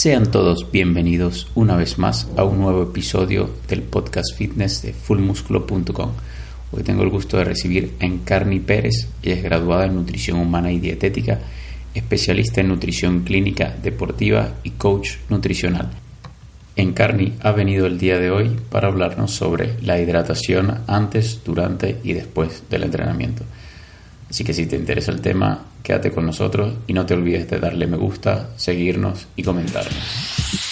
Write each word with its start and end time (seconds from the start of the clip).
Sean 0.00 0.30
todos 0.30 0.70
bienvenidos 0.70 1.48
una 1.56 1.74
vez 1.74 1.98
más 1.98 2.28
a 2.36 2.44
un 2.44 2.60
nuevo 2.60 2.84
episodio 2.84 3.50
del 3.66 3.82
podcast 3.82 4.32
fitness 4.36 4.80
de 4.80 4.92
fullmusculo.com. 4.92 6.12
Hoy 6.70 6.84
tengo 6.84 7.02
el 7.02 7.08
gusto 7.08 7.36
de 7.36 7.42
recibir 7.42 7.94
a 7.98 8.04
Encarni 8.04 8.60
Pérez, 8.60 9.08
ella 9.24 9.34
es 9.34 9.42
graduada 9.42 9.86
en 9.86 9.96
nutrición 9.96 10.38
humana 10.38 10.70
y 10.70 10.78
dietética, 10.78 11.40
especialista 11.94 12.60
en 12.60 12.68
nutrición 12.68 13.24
clínica 13.24 13.74
deportiva 13.82 14.52
y 14.62 14.70
coach 14.70 15.16
nutricional. 15.30 15.90
Encarni 16.76 17.32
ha 17.40 17.50
venido 17.50 17.86
el 17.86 17.98
día 17.98 18.20
de 18.20 18.30
hoy 18.30 18.56
para 18.70 18.86
hablarnos 18.86 19.32
sobre 19.32 19.82
la 19.82 20.00
hidratación 20.00 20.78
antes, 20.86 21.40
durante 21.44 21.98
y 22.04 22.12
después 22.12 22.62
del 22.70 22.84
entrenamiento. 22.84 23.42
Así 24.28 24.44
que 24.44 24.52
si 24.52 24.66
te 24.66 24.76
interesa 24.76 25.10
el 25.10 25.20
tema, 25.20 25.64
quédate 25.82 26.12
con 26.12 26.26
nosotros 26.26 26.74
y 26.86 26.92
no 26.92 27.06
te 27.06 27.14
olvides 27.14 27.48
de 27.48 27.58
darle 27.58 27.86
me 27.86 27.96
gusta, 27.96 28.50
seguirnos 28.56 29.26
y 29.36 29.42
comentarnos. 29.42 30.67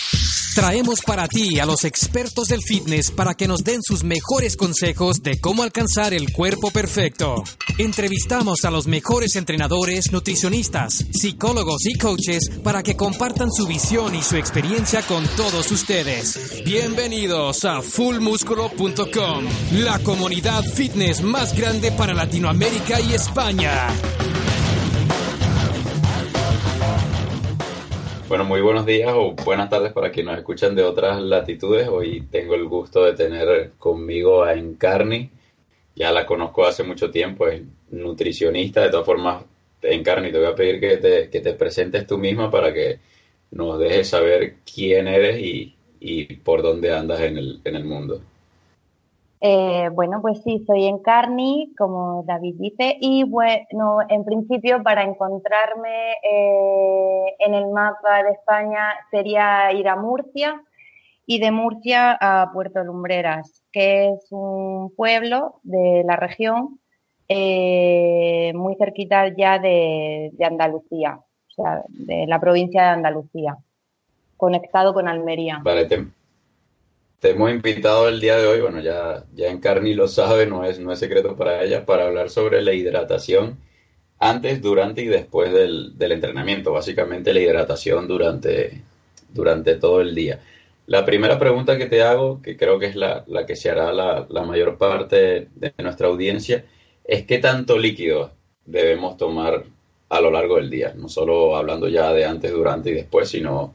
Traemos 0.56 1.02
para 1.02 1.28
ti 1.28 1.60
a 1.60 1.66
los 1.66 1.84
expertos 1.84 2.48
del 2.48 2.62
fitness 2.62 3.10
para 3.10 3.34
que 3.34 3.46
nos 3.46 3.62
den 3.62 3.82
sus 3.82 4.02
mejores 4.04 4.56
consejos 4.56 5.22
de 5.22 5.38
cómo 5.38 5.62
alcanzar 5.62 6.14
el 6.14 6.32
cuerpo 6.32 6.70
perfecto. 6.70 7.44
Entrevistamos 7.76 8.64
a 8.64 8.70
los 8.70 8.86
mejores 8.86 9.36
entrenadores, 9.36 10.12
nutricionistas, 10.12 11.04
psicólogos 11.12 11.84
y 11.84 11.98
coaches 11.98 12.50
para 12.64 12.82
que 12.82 12.96
compartan 12.96 13.52
su 13.52 13.66
visión 13.66 14.14
y 14.14 14.22
su 14.22 14.36
experiencia 14.36 15.02
con 15.02 15.26
todos 15.36 15.70
ustedes. 15.70 16.64
Bienvenidos 16.64 17.66
a 17.66 17.82
fullmusculo.com, 17.82 19.44
la 19.72 19.98
comunidad 19.98 20.64
fitness 20.64 21.20
más 21.20 21.54
grande 21.54 21.92
para 21.92 22.14
Latinoamérica 22.14 22.98
y 23.02 23.12
España. 23.12 23.88
Bueno, 28.28 28.44
muy 28.44 28.60
buenos 28.60 28.84
días 28.84 29.12
o 29.14 29.34
buenas 29.44 29.70
tardes 29.70 29.92
para 29.92 30.10
quienes 30.10 30.32
nos 30.32 30.38
escuchan 30.40 30.74
de 30.74 30.82
otras 30.82 31.22
latitudes. 31.22 31.86
Hoy 31.86 32.22
tengo 32.28 32.56
el 32.56 32.64
gusto 32.64 33.04
de 33.04 33.12
tener 33.12 33.74
conmigo 33.78 34.42
a 34.42 34.54
Encarni. 34.54 35.30
Ya 35.94 36.10
la 36.10 36.26
conozco 36.26 36.66
hace 36.66 36.82
mucho 36.82 37.08
tiempo, 37.12 37.46
es 37.46 37.62
nutricionista. 37.90 38.82
De 38.82 38.90
todas 38.90 39.06
formas, 39.06 39.44
Encarni, 39.80 40.32
te 40.32 40.38
voy 40.38 40.48
a 40.48 40.56
pedir 40.56 40.80
que 40.80 40.96
te, 40.96 41.30
que 41.30 41.40
te 41.40 41.52
presentes 41.52 42.04
tú 42.04 42.18
misma 42.18 42.50
para 42.50 42.74
que 42.74 42.98
nos 43.52 43.78
dejes 43.78 44.08
saber 44.08 44.56
quién 44.74 45.06
eres 45.06 45.38
y, 45.40 45.76
y 46.00 46.24
por 46.24 46.62
dónde 46.62 46.92
andas 46.92 47.20
en 47.20 47.38
el, 47.38 47.60
en 47.62 47.76
el 47.76 47.84
mundo. 47.84 48.22
Eh, 49.40 49.90
bueno, 49.92 50.20
pues 50.22 50.42
sí, 50.42 50.64
soy 50.66 50.86
Encarni, 50.86 51.74
como 51.76 52.24
David 52.26 52.54
dice, 52.58 52.96
y 53.00 53.24
bueno, 53.24 53.98
en 54.08 54.24
principio 54.24 54.82
para 54.82 55.02
encontrarme 55.02 56.12
eh, 56.22 57.36
en 57.40 57.54
el 57.54 57.68
mapa 57.68 58.22
de 58.22 58.30
España 58.30 58.94
sería 59.10 59.72
ir 59.72 59.88
a 59.88 59.96
Murcia 59.96 60.62
y 61.26 61.38
de 61.38 61.50
Murcia 61.50 62.16
a 62.18 62.50
Puerto 62.52 62.82
Lumbreras, 62.82 63.62
que 63.72 64.08
es 64.08 64.26
un 64.30 64.94
pueblo 64.96 65.60
de 65.64 66.02
la 66.06 66.16
región 66.16 66.80
eh, 67.28 68.52
muy 68.54 68.76
cerquita 68.76 69.28
ya 69.36 69.58
de, 69.58 70.30
de 70.32 70.44
Andalucía, 70.44 71.18
o 71.18 71.50
sea, 71.50 71.82
de 71.88 72.26
la 72.26 72.40
provincia 72.40 72.84
de 72.84 72.88
Andalucía, 72.88 73.58
conectado 74.38 74.94
con 74.94 75.08
Almería. 75.08 75.60
Vale, 75.62 75.86
te, 77.26 77.32
hemos 77.32 77.50
invitado 77.50 78.08
el 78.08 78.20
día 78.20 78.36
de 78.36 78.46
hoy, 78.46 78.60
bueno, 78.60 78.80
ya, 78.80 79.24
ya 79.34 79.48
Encarni 79.48 79.94
lo 79.94 80.08
sabe, 80.08 80.46
no 80.46 80.64
es, 80.64 80.78
no 80.78 80.92
es 80.92 80.98
secreto 80.98 81.36
para 81.36 81.62
ella, 81.64 81.84
para 81.84 82.06
hablar 82.06 82.30
sobre 82.30 82.62
la 82.62 82.72
hidratación 82.72 83.58
antes, 84.18 84.62
durante 84.62 85.02
y 85.02 85.06
después 85.06 85.52
del, 85.52 85.98
del 85.98 86.12
entrenamiento, 86.12 86.72
básicamente 86.72 87.34
la 87.34 87.40
hidratación 87.40 88.08
durante, 88.08 88.82
durante 89.30 89.74
todo 89.76 90.00
el 90.00 90.14
día. 90.14 90.40
La 90.86 91.04
primera 91.04 91.38
pregunta 91.38 91.76
que 91.76 91.86
te 91.86 92.02
hago, 92.02 92.40
que 92.42 92.56
creo 92.56 92.78
que 92.78 92.86
es 92.86 92.96
la, 92.96 93.24
la 93.26 93.44
que 93.44 93.56
se 93.56 93.70
hará 93.70 93.92
la, 93.92 94.26
la, 94.30 94.42
mayor 94.44 94.78
parte 94.78 95.48
de 95.54 95.74
nuestra 95.78 96.08
audiencia, 96.08 96.64
es 97.04 97.26
qué 97.26 97.38
tanto 97.38 97.78
líquido 97.78 98.32
debemos 98.64 99.16
tomar 99.16 99.64
a 100.08 100.20
lo 100.20 100.30
largo 100.30 100.56
del 100.56 100.70
día, 100.70 100.94
no 100.96 101.08
solo 101.08 101.56
hablando 101.56 101.88
ya 101.88 102.12
de 102.12 102.24
antes, 102.24 102.52
durante 102.52 102.90
y 102.90 102.94
después, 102.94 103.28
sino 103.28 103.74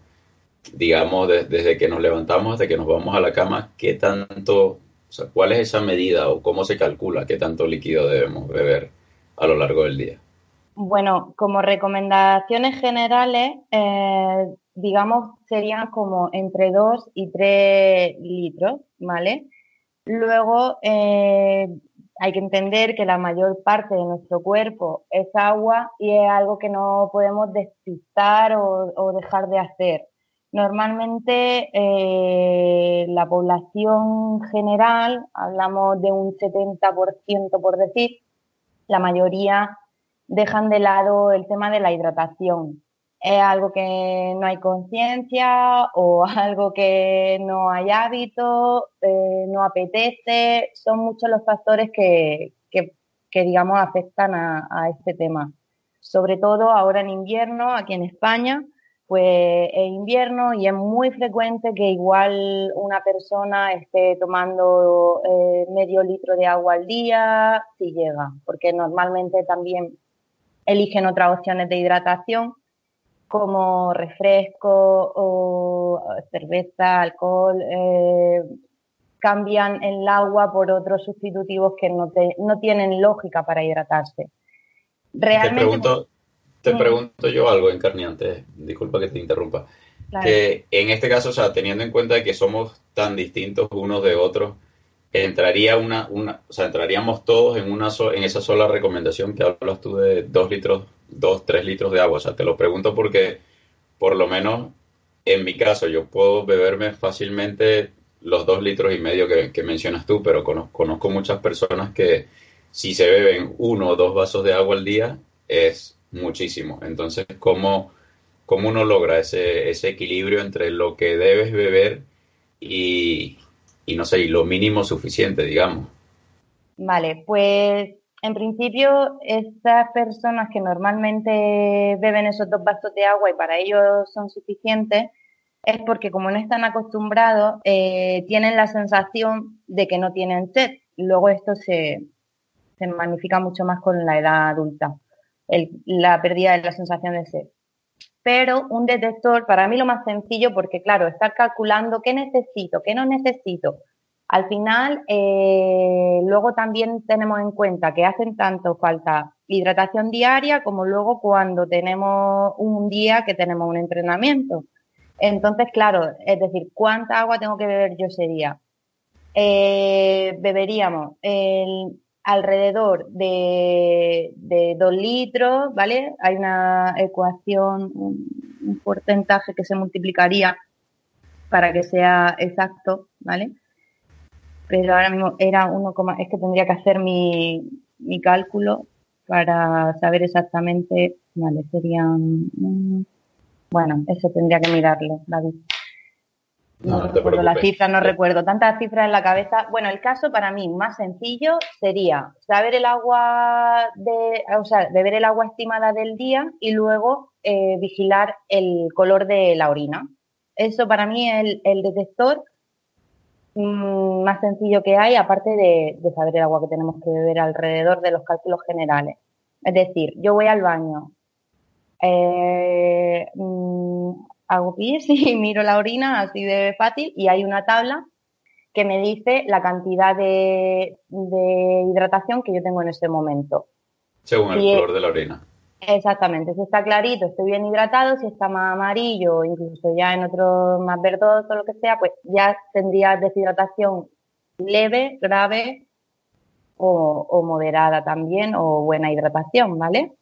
digamos, 0.74 1.28
desde 1.28 1.78
que 1.78 1.88
nos 1.88 2.02
levantamos 2.02 2.54
hasta 2.54 2.68
que 2.68 2.78
nos 2.78 2.88
vamos 2.88 3.16
a 3.16 3.20
la 3.20 3.34
cama, 3.34 3.72
¿qué 3.78 3.96
tanto, 3.96 4.66
o 4.68 4.80
sea, 5.10 5.26
cuál 5.34 5.52
es 5.52 5.60
esa 5.60 5.82
medida 5.82 6.30
o 6.30 6.42
cómo 6.42 6.64
se 6.64 6.78
calcula 6.78 7.26
qué 7.26 7.38
tanto 7.38 7.68
líquido 7.68 8.08
debemos 8.08 8.48
beber 8.48 8.92
a 9.38 9.48
lo 9.48 9.56
largo 9.56 9.84
del 9.84 9.98
día? 9.98 10.20
Bueno, 10.76 11.34
como 11.36 11.62
recomendaciones 11.62 12.80
generales, 12.80 13.52
eh, 13.72 14.48
digamos, 14.74 15.38
serían 15.48 15.92
como 15.92 16.30
entre 16.32 16.72
2 16.72 17.10
y 17.14 17.32
3 17.32 18.16
litros, 18.22 18.82
¿vale? 19.00 19.48
Luego, 20.06 20.78
eh, 20.82 21.68
hay 22.20 22.32
que 22.32 22.40
entender 22.40 22.96
que 22.96 23.06
la 23.06 23.18
mayor 23.18 23.62
parte 23.64 23.96
de 23.96 24.04
nuestro 24.04 24.42
cuerpo 24.42 25.06
es 25.10 25.28
agua 25.34 25.92
y 26.00 26.16
es 26.16 26.30
algo 26.30 26.58
que 26.58 26.70
no 26.70 27.10
podemos 27.12 27.52
despistar 27.52 28.54
o, 28.56 28.94
o 28.96 29.12
dejar 29.14 29.50
de 29.50 29.60
hacer. 29.60 30.08
Normalmente 30.52 31.70
eh, 31.74 33.06
la 33.08 33.26
población 33.26 34.42
general, 34.52 35.26
hablamos 35.34 36.02
de 36.02 36.12
un 36.12 36.36
70% 36.38 37.62
por 37.62 37.78
decir, 37.78 38.20
la 38.88 39.00
mayoría 39.00 39.78
dejan 40.28 40.70
de 40.70 40.80
lado 40.80 41.32
el 41.32 41.48
tema 41.48 41.72
de 41.72 41.80
la 41.80 41.94
hidratación. 41.94 42.84
Es 43.22 43.40
algo 43.40 43.72
que 43.72 44.36
no 44.38 44.46
hay 44.46 44.58
conciencia 44.58 45.86
o 45.94 46.26
algo 46.26 46.74
que 46.74 47.38
no 47.40 47.70
hay 47.70 47.90
hábito, 47.90 48.90
eh, 49.02 49.46
no 49.48 49.64
apetece. 49.64 50.72
Son 50.74 51.00
muchos 51.00 51.30
los 51.30 51.46
factores 51.46 51.92
que, 51.94 52.56
que, 52.70 52.94
que 53.30 53.44
digamos, 53.44 53.80
afectan 53.80 54.36
a, 54.36 54.68
a 54.70 54.90
este 54.90 55.14
tema. 55.14 55.54
Sobre 56.02 56.38
todo 56.38 56.72
ahora 56.72 57.00
en 57.00 57.10
invierno, 57.10 57.72
aquí 57.74 57.94
en 57.94 58.04
España, 58.04 58.66
pues 59.12 59.70
es 59.74 59.88
invierno 59.88 60.54
y 60.54 60.68
es 60.68 60.74
muy 60.74 61.12
frecuente 61.12 61.74
que 61.76 61.90
igual 61.90 62.72
una 62.76 63.04
persona 63.04 63.74
esté 63.74 64.16
tomando 64.18 65.22
eh, 65.26 65.66
medio 65.70 66.02
litro 66.02 66.38
de 66.38 66.46
agua 66.46 66.76
al 66.76 66.88
día 66.88 67.62
si 67.78 67.92
llega, 67.92 68.32
porque 68.46 68.72
normalmente 68.72 69.44
también 69.44 69.98
eligen 70.66 71.08
otras 71.08 71.38
opciones 71.38 71.68
de 71.68 71.76
hidratación 71.76 72.54
como 73.28 73.94
refresco 73.94 75.12
o 75.14 76.02
cerveza, 76.32 77.02
alcohol, 77.02 77.62
eh, 77.62 78.44
cambian 79.20 79.84
el 79.84 80.08
agua 80.08 80.54
por 80.54 80.72
otros 80.72 81.04
sustitutivos 81.04 81.74
que 81.78 81.90
no, 81.90 82.12
te, 82.12 82.34
no 82.38 82.60
tienen 82.60 83.02
lógica 83.02 83.44
para 83.44 83.62
hidratarse. 83.62 84.28
Realmente, 85.12 85.50
te 85.50 85.66
pregunto 85.66 86.08
yo 86.64 87.50
algo, 87.50 87.70
Encarniante, 87.70 88.46
disculpa 88.56 89.00
que 89.00 89.10
te 89.10 89.20
interrumpa. 89.20 89.68
Claro. 90.10 90.26
Que 90.26 90.66
en 90.72 90.90
este 90.90 91.10
caso, 91.10 91.30
o 91.30 91.34
sea, 91.34 91.54
teniendo 91.54 91.84
en 91.84 91.92
cuenta 91.92 92.24
que 92.24 92.34
somos 92.34 92.82
tan 92.94 93.16
distintos 93.16 93.68
unos 93.72 94.04
de 94.04 94.16
otros, 94.16 94.56
entraría 95.14 95.78
una, 95.78 96.08
una, 96.10 96.42
o 96.48 96.54
sea, 96.54 96.66
entraríamos 96.66 97.26
todos 97.26 97.58
en 97.58 97.72
una 97.72 97.90
so, 97.90 98.14
en 98.14 98.24
esa 98.24 98.42
sola 98.42 98.68
recomendación 98.68 99.34
que 99.34 99.44
hablas 99.44 99.82
tú 99.82 99.98
de 99.98 100.24
dos 100.24 100.50
litros, 100.50 100.86
dos, 101.10 101.46
tres 101.46 101.66
litros 101.66 101.92
de 101.92 102.02
agua. 102.02 102.18
O 102.18 102.22
sea, 102.22 102.36
te 102.36 102.44
lo 102.44 102.58
pregunto 102.58 102.96
porque, 102.96 103.40
por 103.98 104.16
lo 104.16 104.28
menos, 104.28 104.72
en 105.26 105.44
mi 105.44 105.56
caso, 105.58 105.88
yo 105.88 106.06
puedo 106.06 106.46
beberme 106.46 106.94
fácilmente 106.94 107.92
los 108.22 108.46
dos 108.46 108.62
litros 108.62 108.94
y 108.94 109.00
medio 109.00 109.28
que, 109.28 109.52
que 109.52 109.64
mencionas 109.64 110.06
tú, 110.06 110.22
pero 110.22 110.44
conozco, 110.44 110.72
conozco 110.72 111.10
muchas 111.10 111.40
personas 111.40 111.94
que 111.94 112.28
si 112.72 112.94
se 112.94 113.10
beben 113.10 113.54
uno 113.58 113.90
o 113.90 113.96
dos 113.96 114.14
vasos 114.14 114.44
de 114.44 114.54
agua 114.54 114.76
al 114.76 114.86
día, 114.86 115.20
es 115.48 115.98
muchísimo. 116.12 116.80
Entonces, 116.84 117.26
¿cómo, 117.40 117.92
cómo 118.46 118.70
uno 118.70 118.84
logra 118.84 119.20
ese, 119.20 119.70
ese 119.70 119.90
equilibrio 119.90 120.42
entre 120.42 120.70
lo 120.72 120.96
que 120.96 121.18
debes 121.18 121.52
beber 121.52 122.04
y, 122.60 123.38
no 123.96 124.06
sé, 124.06 124.20
y 124.20 124.28
lo 124.28 124.46
mínimo 124.46 124.84
suficiente, 124.84 125.44
digamos? 125.44 125.88
Vale, 126.78 127.24
pues 127.26 127.96
en 128.22 128.34
principio, 128.34 129.18
estas 129.22 129.92
personas 129.94 130.50
que 130.52 130.62
normalmente 130.62 131.98
beben 132.00 132.28
esos 132.28 132.50
dos 132.50 132.64
vasos 132.64 132.94
de 132.94 133.06
agua 133.06 133.30
y 133.30 133.34
para 133.34 133.58
ellos 133.58 134.12
son 134.14 134.30
suficientes, 134.30 135.10
es 135.64 135.78
porque 135.86 136.12
como 136.12 136.30
no 136.32 136.38
están 136.38 136.64
acostumbrados, 136.64 137.62
eh, 137.64 138.24
tienen 138.28 138.56
la 138.56 138.68
sensación 138.68 139.60
de 139.68 139.88
que 139.88 139.98
no 139.98 140.12
tienen 140.12 140.52
sed. 140.54 140.72
Luego 140.98 141.30
esto 141.30 141.56
se, 141.56 142.04
se 142.78 142.88
magnifica 142.88 143.40
mucho 143.40 143.64
más 143.64 143.80
con 143.82 144.06
la 144.06 144.20
edad 144.20 144.50
adulta 144.50 144.96
el, 145.52 145.70
la 145.86 146.22
pérdida 146.22 146.54
de 146.54 146.64
la 146.64 146.72
sensación 146.72 147.14
de 147.14 147.26
sed. 147.28 147.48
Pero 148.24 148.68
un 148.70 148.86
detector, 148.86 149.46
para 149.46 149.68
mí 149.68 149.78
lo 149.78 149.86
más 149.86 150.04
sencillo, 150.06 150.54
porque 150.54 150.82
claro, 150.82 151.08
estar 151.08 151.34
calculando 151.34 152.02
qué 152.02 152.14
necesito, 152.14 152.82
qué 152.84 152.96
no 152.96 153.06
necesito. 153.06 153.78
Al 154.28 154.48
final, 154.48 155.04
eh, 155.08 156.22
luego 156.24 156.54
también 156.54 157.04
tenemos 157.06 157.40
en 157.40 157.52
cuenta 157.52 157.94
que 157.94 158.06
hacen 158.06 158.38
tanto 158.38 158.78
falta 158.78 159.36
hidratación 159.48 160.10
diaria 160.10 160.64
como 160.64 160.86
luego 160.86 161.20
cuando 161.20 161.68
tenemos 161.68 162.54
un 162.58 162.88
día 162.88 163.24
que 163.26 163.34
tenemos 163.34 163.68
un 163.68 163.76
entrenamiento. 163.76 164.64
Entonces, 165.20 165.68
claro, 165.74 166.16
es 166.26 166.40
decir, 166.40 166.70
¿cuánta 166.74 167.20
agua 167.20 167.40
tengo 167.40 167.58
que 167.58 167.68
beber 167.68 167.98
yo 167.98 168.08
ese 168.08 168.28
día? 168.28 168.58
Eh, 169.34 170.38
beberíamos 170.40 171.16
el, 171.22 172.00
alrededor 172.24 173.08
de, 173.10 174.32
de 174.36 174.76
2 174.78 174.94
litros, 174.94 175.74
¿vale? 175.74 176.16
Hay 176.20 176.36
una 176.36 176.94
ecuación, 176.98 177.92
un, 177.94 178.52
porcentaje 178.84 179.54
que 179.54 179.66
se 179.66 179.76
multiplicaría 179.76 180.56
para 181.50 181.74
que 181.74 181.84
sea 181.84 182.36
exacto, 182.38 183.08
¿vale? 183.20 183.52
Pero 184.68 184.94
ahora 184.94 185.10
mismo 185.10 185.36
era 185.40 185.66
1, 185.66 185.94
es 186.20 186.30
que 186.30 186.38
tendría 186.38 186.66
que 186.66 186.72
hacer 186.72 187.00
mi, 187.00 187.68
mi 188.00 188.22
cálculo 188.22 188.86
para 189.28 189.94
saber 190.00 190.24
exactamente, 190.24 191.18
vale, 191.36 191.64
serían, 191.72 192.50
mm, 192.54 193.04
bueno, 193.72 194.04
eso 194.08 194.30
tendría 194.30 194.60
que 194.60 194.72
mirarlo, 194.72 195.22
David. 195.28 195.56
No, 196.84 197.08
recuerdo 197.08 197.44
la 197.44 197.56
cifra, 197.56 197.88
no 197.88 198.00
recuerdo 198.00 198.44
tantas 198.44 198.80
cifras 198.80 199.06
en 199.06 199.12
la 199.12 199.22
cabeza. 199.22 199.68
Bueno, 199.70 199.90
el 199.90 200.02
caso 200.02 200.32
para 200.32 200.52
mí 200.52 200.68
más 200.68 200.98
sencillo 200.98 201.60
sería 201.80 202.34
saber 202.40 202.74
el 202.74 202.86
agua 202.86 203.92
de, 203.96 204.44
o 204.60 204.66
sea, 204.66 204.90
beber 204.92 205.14
el 205.14 205.26
agua 205.26 205.46
estimada 205.46 205.94
del 205.94 206.18
día 206.18 206.52
y 206.60 206.72
luego 206.72 207.34
eh, 207.44 207.78
vigilar 207.80 208.36
el 208.50 208.88
color 208.96 209.28
de 209.28 209.56
la 209.56 209.70
orina. 209.70 210.08
Eso 210.56 210.88
para 210.88 211.06
mí 211.06 211.30
es 211.30 211.60
el, 211.64 211.84
detector 211.84 212.44
mm, 213.54 214.24
más 214.24 214.40
sencillo 214.42 214.82
que 214.82 214.98
hay, 214.98 215.16
aparte 215.16 215.52
de, 215.52 216.00
saber 216.16 216.36
el 216.36 216.44
agua 216.44 216.62
que 216.62 216.68
tenemos 216.68 216.96
que 217.04 217.12
beber 217.12 217.40
alrededor 217.40 218.02
de 218.02 218.12
los 218.12 218.24
cálculos 218.24 218.60
generales. 218.66 219.18
Es 219.64 219.74
decir, 219.74 220.14
yo 220.18 220.34
voy 220.34 220.48
al 220.48 220.62
baño, 220.62 221.12
eh, 222.02 223.28
mm, 223.36 224.31
hago 224.52 224.76
pis 224.76 225.06
y 225.10 225.36
miro 225.36 225.64
la 225.64 225.78
orina 225.78 226.22
así 226.22 226.44
de 226.44 226.76
fácil 226.78 227.14
y 227.16 227.30
hay 227.30 227.44
una 227.44 227.66
tabla 227.66 228.06
que 228.74 228.86
me 228.86 229.00
dice 229.00 229.44
la 229.48 229.62
cantidad 229.62 230.16
de, 230.16 230.98
hidratación 231.10 232.42
que 232.42 232.54
yo 232.54 232.64
tengo 232.64 232.82
en 232.82 232.88
ese 232.88 233.10
momento. 233.10 233.68
Según 234.24 234.54
el 234.54 234.76
color 234.76 234.94
de 234.94 235.00
la 235.02 235.08
orina. 235.08 235.46
Exactamente, 235.82 236.54
si 236.54 236.62
está 236.62 236.84
clarito, 236.84 237.26
estoy 237.26 237.48
bien 237.48 237.66
hidratado, 237.66 238.18
si 238.18 238.28
está 238.28 238.48
más 238.48 238.74
amarillo, 238.74 239.44
incluso 239.44 239.94
ya 239.98 240.14
en 240.14 240.24
otro 240.24 240.80
más 240.80 241.02
verdoso 241.02 241.56
lo 241.56 241.66
que 241.66 241.74
sea, 241.82 241.98
pues 241.98 242.12
ya 242.24 242.56
tendría 242.72 243.18
deshidratación 243.18 244.08
leve, 244.60 245.18
grave 245.20 245.88
o, 246.78 247.26
o 247.28 247.44
moderada 247.44 248.04
también 248.04 248.54
o 248.56 248.82
buena 248.84 249.12
hidratación, 249.12 249.78
¿vale? 249.80 250.14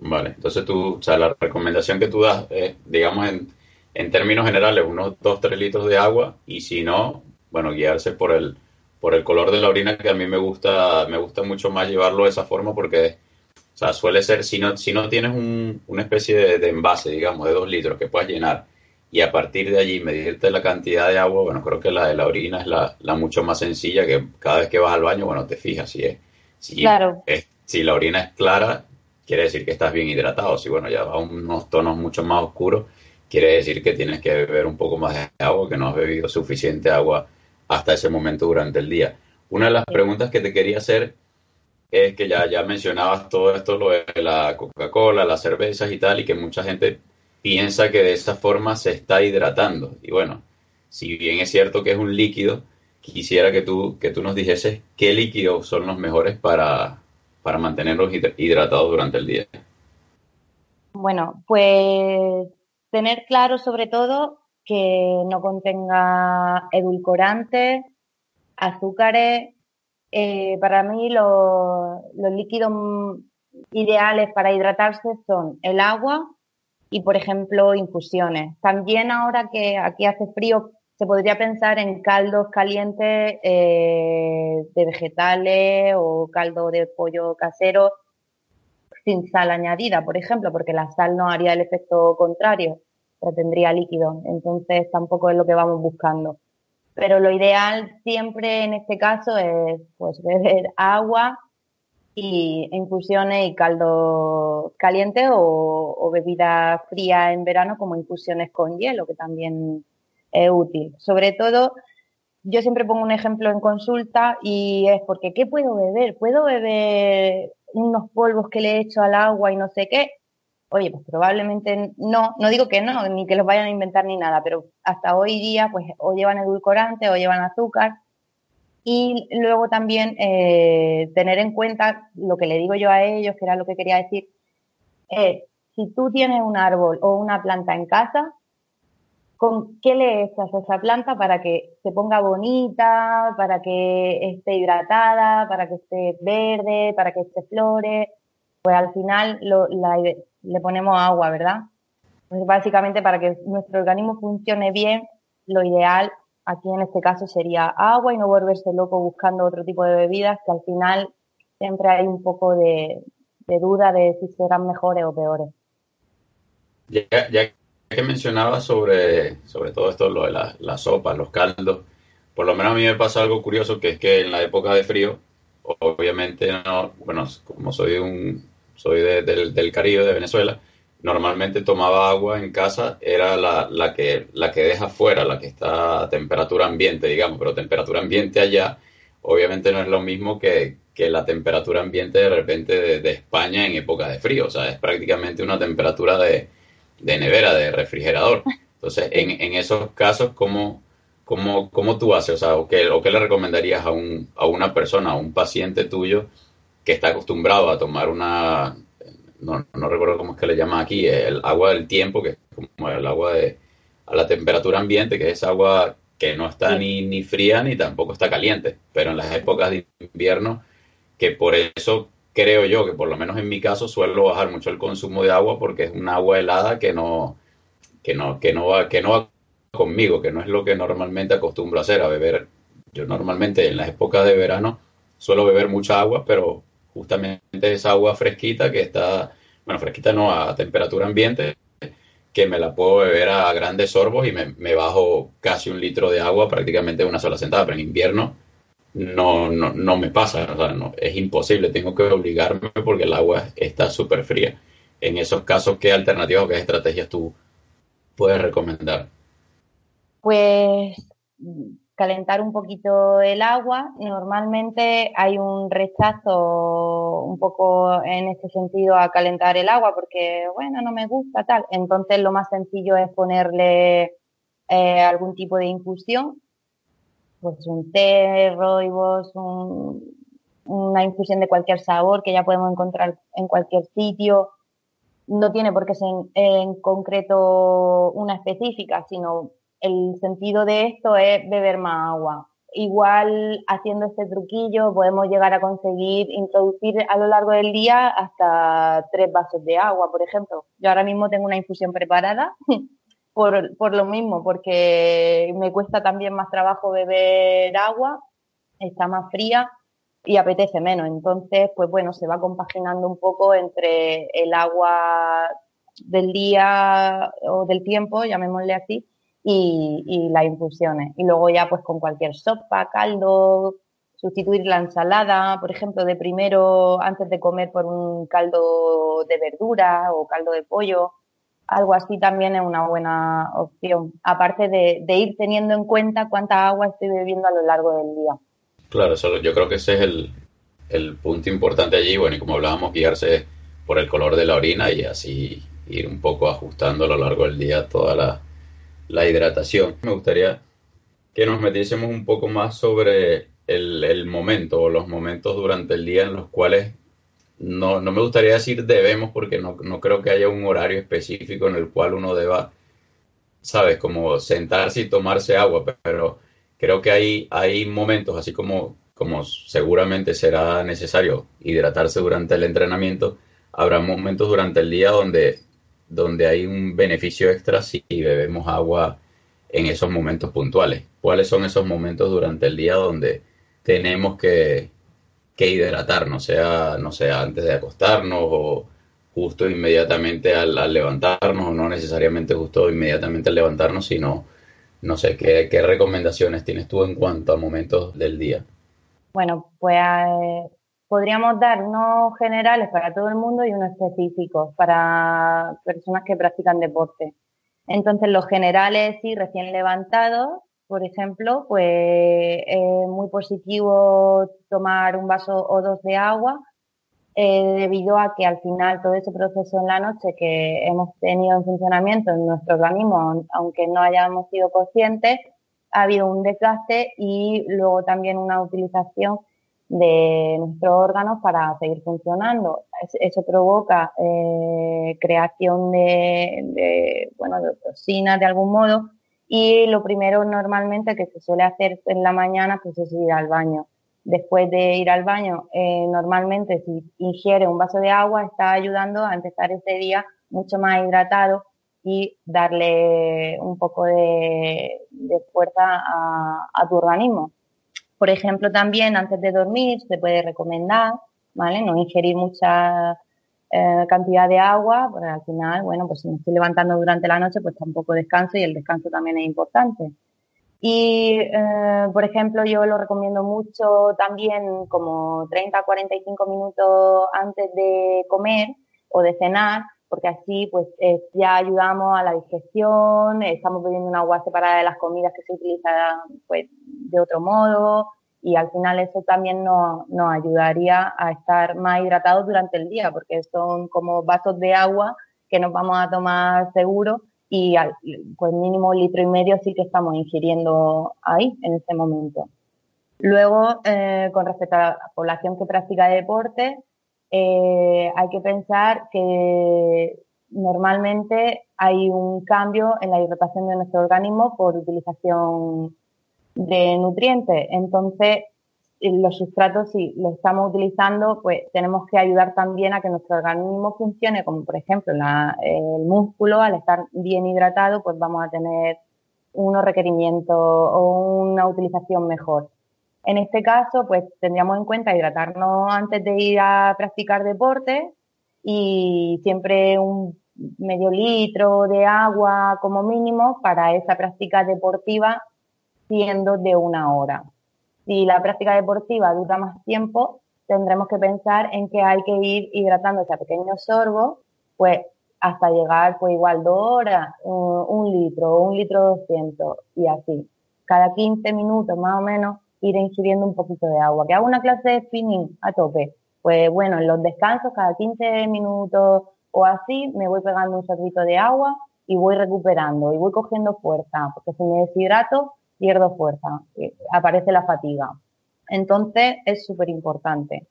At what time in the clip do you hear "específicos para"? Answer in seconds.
403.92-405.78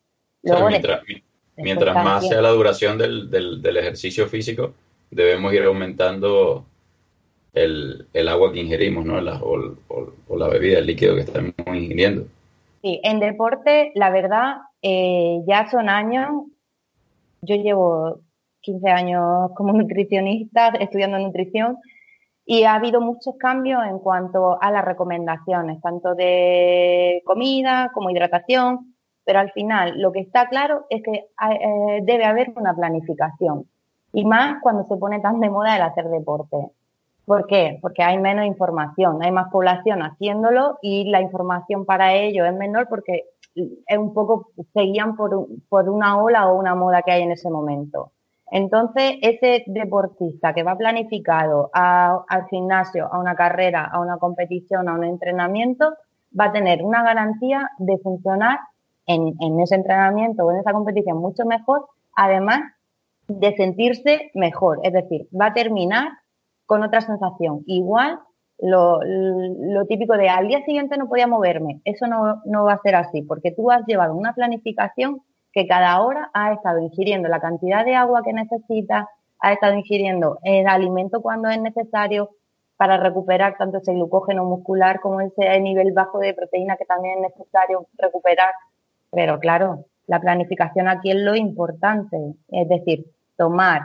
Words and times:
mientras, 1.58 1.96
más 1.96 2.28
sea 2.28 2.42
la 2.42 2.50
duración 2.50 2.98
del, 2.98 3.30
del, 3.30 3.78
ejercicio 3.78 4.28
físico, 4.28 4.74
debemos 5.10 5.54
ir 5.54 5.64
aumentando 5.64 6.66
el, 7.54 8.08
el 8.14 8.28
agua 8.28 8.52
que 8.52 8.60
ingerimos, 8.60 9.06
¿no? 9.06 9.20
La, 9.22 9.42
o, 9.42 10.38
la 10.38 10.48
bebida, 10.50 10.80
el 10.80 10.88
líquido 10.88 11.16
que 11.16 11.22
estamos 11.22 11.54
ingiriendo. 11.68 12.26
Sí, 12.82 13.00
en 13.04 13.20
deporte, 13.20 13.92
la 13.96 14.10
verdad, 14.12 14.58
eh, 14.82 15.42
ya 15.48 15.70
son 15.72 15.90
años. 15.90 16.30
Yo 17.42 17.56
llevo 17.56 18.20
15 18.62 18.90
años 18.90 19.52
como 19.56 19.74
nutricionista, 19.74 20.70
estudiando 20.80 21.18
nutrición, 21.18 21.78
y 22.46 22.64
ha 22.64 22.76
habido 22.76 23.02
muchos 23.02 23.36
cambios 23.40 23.84
en 23.86 24.00
cuanto 24.00 24.62
a 24.62 24.72
las 24.72 24.86
recomendaciones, 24.86 25.82
tanto 25.82 26.14
de 26.14 27.24
comida 27.26 27.92
como 27.94 28.12
hidratación, 28.12 28.96
pero 29.26 29.40
al 29.40 29.52
final 29.52 30.00
lo 30.00 30.12
que 30.12 30.20
está 30.20 30.48
claro 30.48 30.86
es 30.90 31.02
que 31.02 31.12
eh, 31.12 32.02
debe 32.04 32.26
haber 32.26 32.54
una 32.56 32.76
planificación. 32.76 33.66
Y 34.14 34.24
más 34.26 34.62
cuando 34.62 34.84
se 34.84 34.96
pone 34.96 35.20
tan 35.20 35.40
de 35.40 35.50
moda 35.50 35.76
el 35.76 35.82
hacer 35.82 36.08
deporte. 36.10 36.58
¿Por 37.26 37.48
qué? 37.48 37.80
Porque 37.82 38.04
hay 38.04 38.20
menos 38.20 38.46
información, 38.46 39.22
hay 39.24 39.32
más 39.32 39.52
población 39.52 40.04
haciéndolo 40.04 40.78
y 40.84 41.10
la 41.10 41.22
información 41.22 41.86
para 41.86 42.14
ello 42.14 42.46
es 42.46 42.54
menor 42.54 42.88
porque 42.88 43.24
es 43.56 43.98
un 43.98 44.14
poco, 44.14 44.52
se 44.74 44.82
guían 44.82 45.16
por, 45.16 45.48
por 45.68 45.90
una 45.90 46.22
ola 46.22 46.48
o 46.48 46.60
una 46.60 46.76
moda 46.76 47.02
que 47.02 47.12
hay 47.12 47.24
en 47.24 47.32
ese 47.32 47.50
momento. 47.50 48.12
Entonces, 48.52 49.16
ese 49.22 49.64
deportista 49.68 50.54
que 50.54 50.64
va 50.64 50.78
planificado 50.78 51.70
al 51.74 52.48
gimnasio, 52.50 53.12
a 53.12 53.20
una 53.20 53.36
carrera, 53.36 53.90
a 53.92 54.00
una 54.00 54.18
competición, 54.18 54.88
a 54.88 54.94
un 54.94 55.04
entrenamiento, 55.04 55.94
va 56.38 56.46
a 56.46 56.52
tener 56.52 56.84
una 56.84 57.04
garantía 57.04 57.70
de 57.80 57.98
funcionar 57.98 58.60
en, 59.08 59.60
ese 59.60 59.76
entrenamiento 59.76 60.44
o 60.46 60.52
en 60.52 60.60
esa 60.60 60.74
competición 60.74 61.18
mucho 61.18 61.46
mejor, 61.46 61.88
además 62.16 62.62
de 63.28 63.56
sentirse 63.56 64.32
mejor. 64.36 64.80
Es 64.84 64.94
decir, 64.94 65.28
va 65.40 65.48
a 65.48 65.54
terminar 65.54 66.10
con 66.66 66.84
otra 66.84 67.02
sensación. 67.02 67.64
Igual 67.66 68.20
lo, 68.60 69.00
típico 69.88 70.16
de 70.18 70.30
al 70.30 70.48
día 70.48 70.64
siguiente 70.66 70.98
no 70.98 71.08
podía 71.08 71.28
moverme. 71.28 71.82
Eso 71.84 72.08
no, 72.08 72.42
no 72.46 72.66
va 72.66 72.74
a 72.74 72.82
ser 72.82 72.96
así, 72.96 73.22
porque 73.24 73.52
tú 73.52 73.72
has 73.72 73.86
llevado 73.86 74.16
una 74.16 74.34
planificación 74.34 75.22
que 75.56 75.66
cada 75.68 76.02
hora 76.02 76.30
ha 76.34 76.52
estado 76.52 76.80
ingiriendo 76.80 77.30
la 77.30 77.40
cantidad 77.40 77.86
de 77.86 77.96
agua 77.96 78.22
que 78.24 78.34
necesita, 78.34 79.10
ha 79.40 79.54
estado 79.54 79.74
ingiriendo 79.74 80.38
el 80.44 80.68
alimento 80.68 81.22
cuando 81.22 81.48
es 81.48 81.62
necesario 81.62 82.32
para 82.76 82.98
recuperar 82.98 83.56
tanto 83.58 83.78
ese 83.78 83.94
glucógeno 83.94 84.44
muscular 84.44 85.00
como 85.00 85.22
ese 85.22 85.58
nivel 85.62 85.94
bajo 85.94 86.20
de 86.20 86.34
proteína 86.34 86.76
que 86.76 86.84
también 86.84 87.24
es 87.24 87.32
necesario 87.38 87.88
recuperar. 87.98 88.54
Pero 89.12 89.40
claro, 89.40 89.86
la 90.08 90.20
planificación 90.20 90.90
aquí 90.90 91.12
es 91.12 91.18
lo 91.18 91.36
importante, 91.36 92.18
es 92.50 92.68
decir, 92.68 93.06
tomar, 93.38 93.84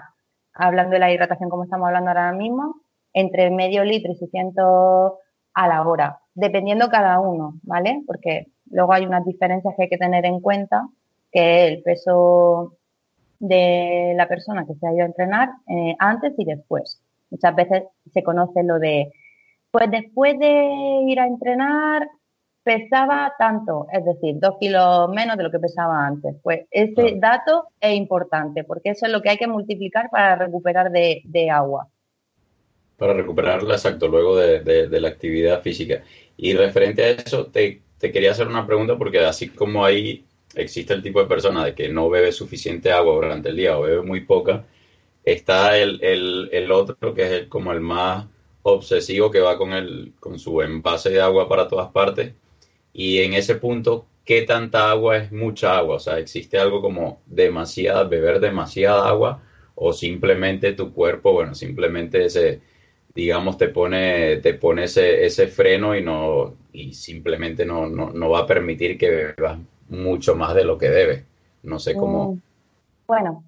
hablando 0.52 0.94
de 0.94 0.98
la 0.98 1.12
hidratación 1.12 1.50
como 1.50 1.62
estamos 1.62 1.86
hablando 1.86 2.10
ahora 2.10 2.32
mismo, 2.32 2.80
entre 3.12 3.48
medio 3.52 3.84
litro 3.84 4.10
y 4.10 4.16
600 4.16 5.12
a 5.54 5.68
la 5.68 5.86
hora, 5.86 6.18
dependiendo 6.34 6.88
cada 6.88 7.20
uno, 7.20 7.54
¿vale? 7.62 8.02
Porque 8.08 8.48
luego 8.70 8.92
hay 8.92 9.06
unas 9.06 9.24
diferencias 9.24 9.72
que 9.76 9.84
hay 9.84 9.88
que 9.88 9.98
tener 9.98 10.26
en 10.26 10.40
cuenta 10.40 10.88
que 11.30 11.66
es 11.66 11.72
el 11.72 11.82
peso 11.82 12.76
de 13.38 14.12
la 14.16 14.28
persona 14.28 14.66
que 14.66 14.74
se 14.74 14.86
ha 14.86 14.92
ido 14.92 15.02
a 15.02 15.06
entrenar 15.06 15.48
eh, 15.68 15.96
antes 15.98 16.34
y 16.36 16.44
después. 16.44 17.00
Muchas 17.30 17.54
veces 17.54 17.84
se 18.12 18.22
conoce 18.22 18.62
lo 18.62 18.78
de, 18.78 19.12
pues 19.70 19.90
después 19.90 20.38
de 20.38 21.02
ir 21.06 21.20
a 21.20 21.26
entrenar 21.26 22.08
pesaba 22.62 23.32
tanto, 23.38 23.86
es 23.90 24.04
decir, 24.04 24.36
dos 24.38 24.56
kilos 24.60 25.08
menos 25.08 25.36
de 25.36 25.44
lo 25.44 25.50
que 25.50 25.58
pesaba 25.58 26.06
antes. 26.06 26.36
Pues 26.42 26.66
ese 26.70 27.14
dato 27.16 27.68
es 27.80 27.94
importante 27.94 28.64
porque 28.64 28.90
eso 28.90 29.06
es 29.06 29.12
lo 29.12 29.22
que 29.22 29.30
hay 29.30 29.38
que 29.38 29.46
multiplicar 29.46 30.10
para 30.10 30.36
recuperar 30.36 30.90
de, 30.90 31.50
agua. 31.50 31.88
Para 32.98 33.14
recuperarla, 33.14 33.74
exacto, 33.74 34.08
luego 34.08 34.36
de, 34.36 35.00
la 35.00 35.08
actividad 35.08 35.62
física. 35.62 36.02
Y 36.36 36.52
referente 36.52 37.02
a 37.02 37.10
eso, 37.10 37.46
te, 37.46 37.80
te 37.98 38.12
quería 38.12 38.32
hacer 38.32 38.46
una 38.46 38.66
pregunta 38.66 38.98
porque 38.98 39.20
así 39.20 39.48
como 39.48 39.84
hay 39.84 40.26
existe 40.54 40.94
el 40.94 41.02
tipo 41.02 41.20
de 41.20 41.28
persona 41.28 41.64
de 41.64 41.74
que 41.74 41.88
no 41.88 42.10
bebe 42.10 42.32
suficiente 42.32 42.92
agua 42.92 43.14
durante 43.14 43.50
el 43.50 43.56
día 43.56 43.78
o 43.78 43.82
bebe 43.82 44.02
muy 44.02 44.20
poca, 44.22 44.64
está 45.24 45.78
el, 45.78 46.00
el, 46.52 46.72
otro 46.72 47.14
que 47.14 47.36
es 47.38 47.46
como 47.46 47.72
el 47.72 47.80
más 47.80 48.26
obsesivo 48.62 49.30
que 49.30 49.40
va 49.40 49.58
con, 49.58 49.72
el, 49.72 50.12
con 50.20 50.38
su 50.38 50.60
envase 50.62 51.10
de 51.10 51.20
agua 51.20 51.48
para 51.48 51.68
todas 51.68 51.90
partes. 51.92 52.34
Y 52.92 53.18
en 53.20 53.34
ese 53.34 53.56
punto, 53.56 54.06
¿qué 54.24 54.42
tanta 54.42 54.90
agua 54.90 55.18
es 55.18 55.32
mucha 55.32 55.76
agua? 55.78 55.96
O 55.96 56.00
sea, 56.00 56.18
¿existe 56.18 56.58
algo 56.58 56.82
como 56.82 57.22
demasiada, 57.26 58.04
beber 58.04 58.40
demasiada 58.40 59.08
agua? 59.08 59.42
O 59.74 59.92
simplemente 59.92 60.72
tu 60.72 60.92
cuerpo, 60.92 61.32
bueno, 61.32 61.54
simplemente 61.54 62.24
ese, 62.24 62.60
digamos, 63.14 63.56
te 63.58 63.68
pone, 63.68 64.38
te 64.38 64.54
pone 64.54 64.84
ese, 64.84 65.24
ese 65.24 65.48
freno 65.48 65.96
y 65.96 66.02
no, 66.02 66.56
y 66.72 66.92
simplemente 66.94 67.64
no, 67.64 67.88
no, 67.88 68.10
no 68.10 68.30
va 68.30 68.40
a 68.40 68.46
permitir 68.46 68.98
que 68.98 69.34
bebas 69.36 69.58
mucho 69.90 70.34
más 70.34 70.54
de 70.54 70.64
lo 70.64 70.78
que 70.78 70.88
debe. 70.88 71.26
No 71.62 71.78
sé 71.78 71.94
cómo. 71.94 72.32
Mm, 72.32 72.42
bueno, 73.06 73.44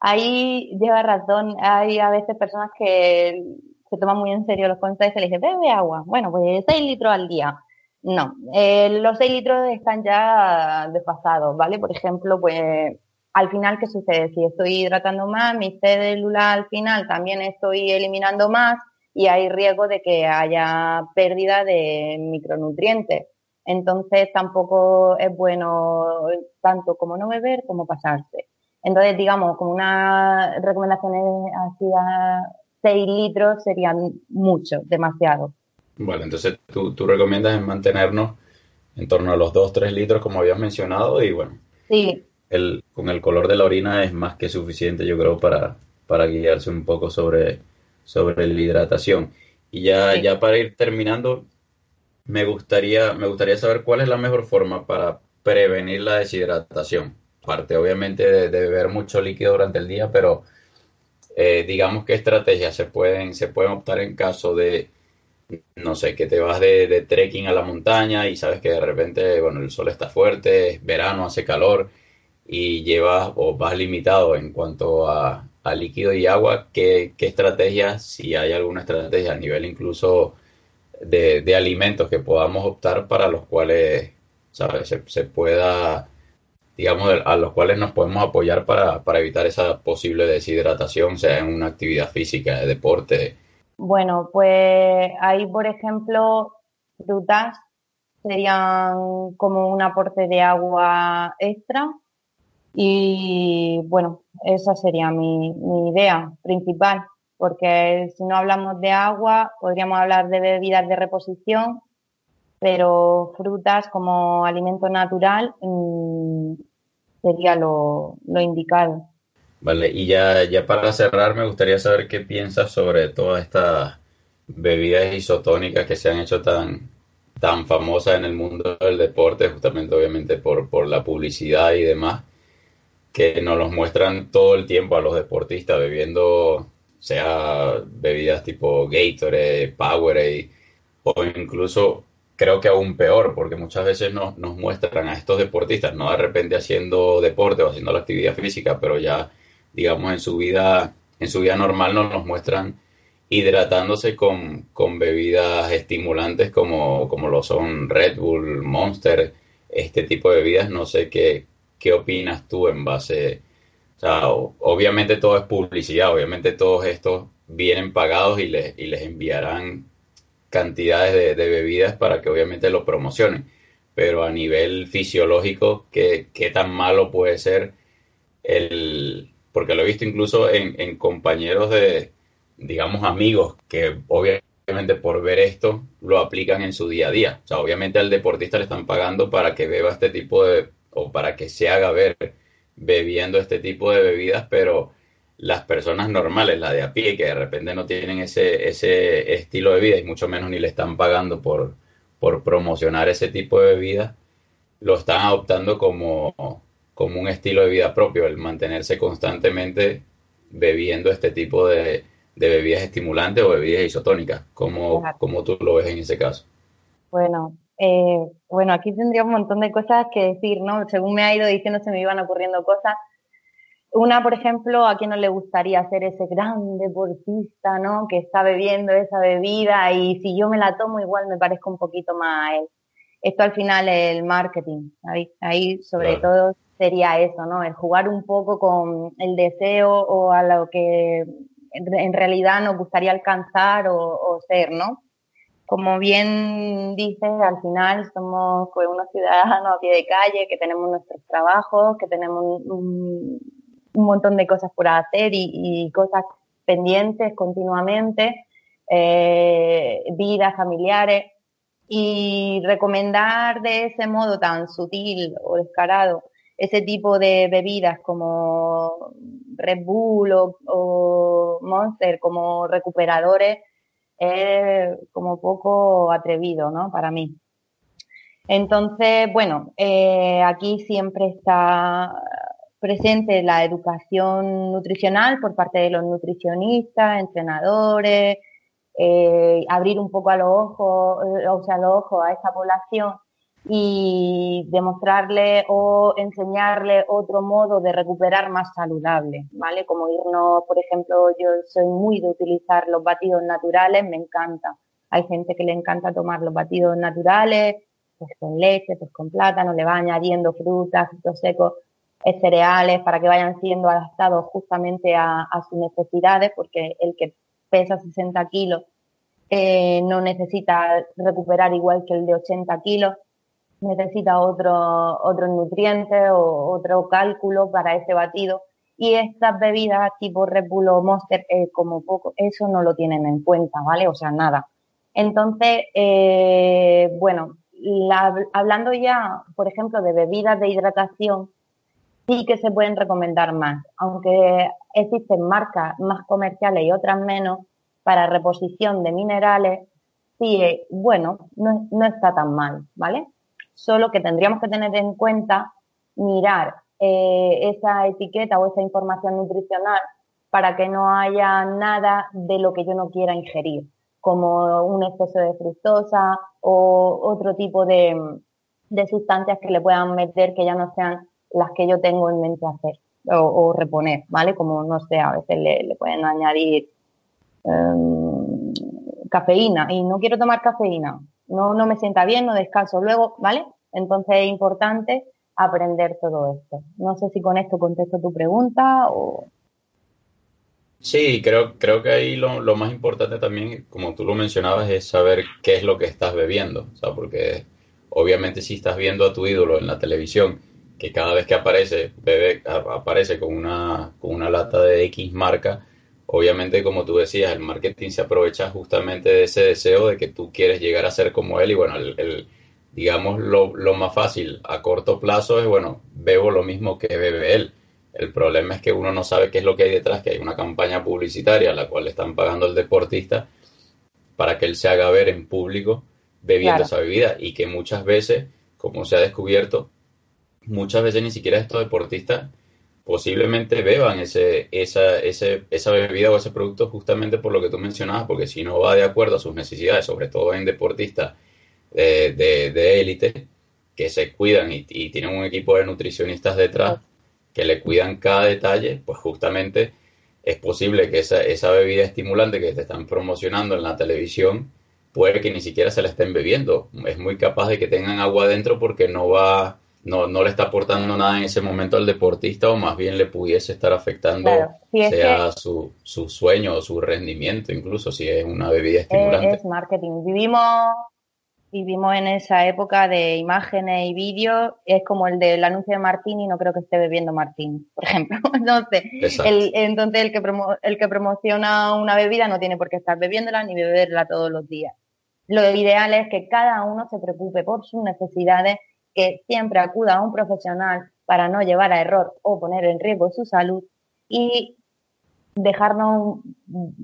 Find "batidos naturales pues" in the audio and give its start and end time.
306.52-308.32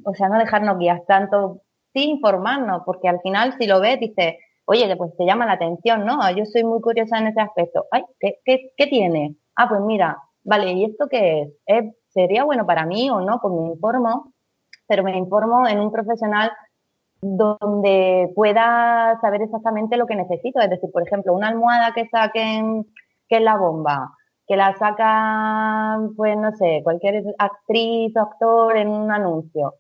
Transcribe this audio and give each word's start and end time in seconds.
o 0.05 0.15
sea, 0.15 0.29
no 0.29 0.39
dejarnos 0.39 0.79
guiar 0.79 1.03
tanto, 1.07 1.63
sí 1.93 2.05
informarnos, 2.11 2.83
porque 2.85 3.09
al 3.09 3.21
final 3.21 3.55
si 3.59 3.67
lo 3.67 3.81
ves, 3.81 4.01
dices, 4.01 4.35
oye, 4.65 4.95
pues 4.97 5.17
te 5.17 5.25
llama 5.25 5.47
la 5.47 5.53
atención, 5.53 6.05
¿no? 6.05 6.19
Yo 6.31 6.45
soy 6.47 6.65
muy 6.65 6.81
curiosa 6.81 7.19
en 7.19 7.29
ese 7.29 7.41
aspecto. 7.41 7.87
Ay, 7.91 8.05
¿qué, 8.19 8.41
qué, 8.77 8.87
tiene? 8.87 9.37
Ah, 9.57 9.69
pues 9.69 9.81
mira, 9.81 10.19
vale, 10.45 10.73
¿y 10.73 10.85
esto 10.85 11.09
qué 11.09 11.53
es? 11.67 11.95
¿Sería 12.09 12.45
bueno 12.45 12.67
para 12.67 12.87
mí 12.87 13.11
o 13.11 13.21
no? 13.21 13.41
Pues 13.41 13.55
me 13.55 13.69
informo, 13.69 14.33
pero 14.87 15.05
me 15.05 15.17
informo 15.17 15.67
en 15.67 15.81
un 15.81 15.93
profesional 15.93 16.51
donde 17.23 18.33
pueda 18.35 19.19
saber 19.21 19.43
exactamente 19.43 19.97
lo 19.97 20.07
que 20.07 20.17
necesito. 20.17 20.61
Es 20.61 20.71
decir, 20.71 20.91
por 20.93 21.03
ejemplo, 21.07 21.35
una 21.35 21.49
almohada 21.49 21.93
que 21.95 22.09
saquen, 22.09 22.87
que 23.29 23.37
es 23.37 23.43
la 23.43 23.57
bomba, 23.57 24.13
que 24.47 24.57
la 24.57 24.75
saca, 24.77 25.99
pues 26.17 26.37
no 26.37 26.53
sé, 26.53 26.81
cualquier 26.83 27.25
actriz 27.39 28.17
o 28.17 28.21
actor 28.21 28.77
en 28.77 28.89
un 28.89 29.13
anuncio. 29.13 29.75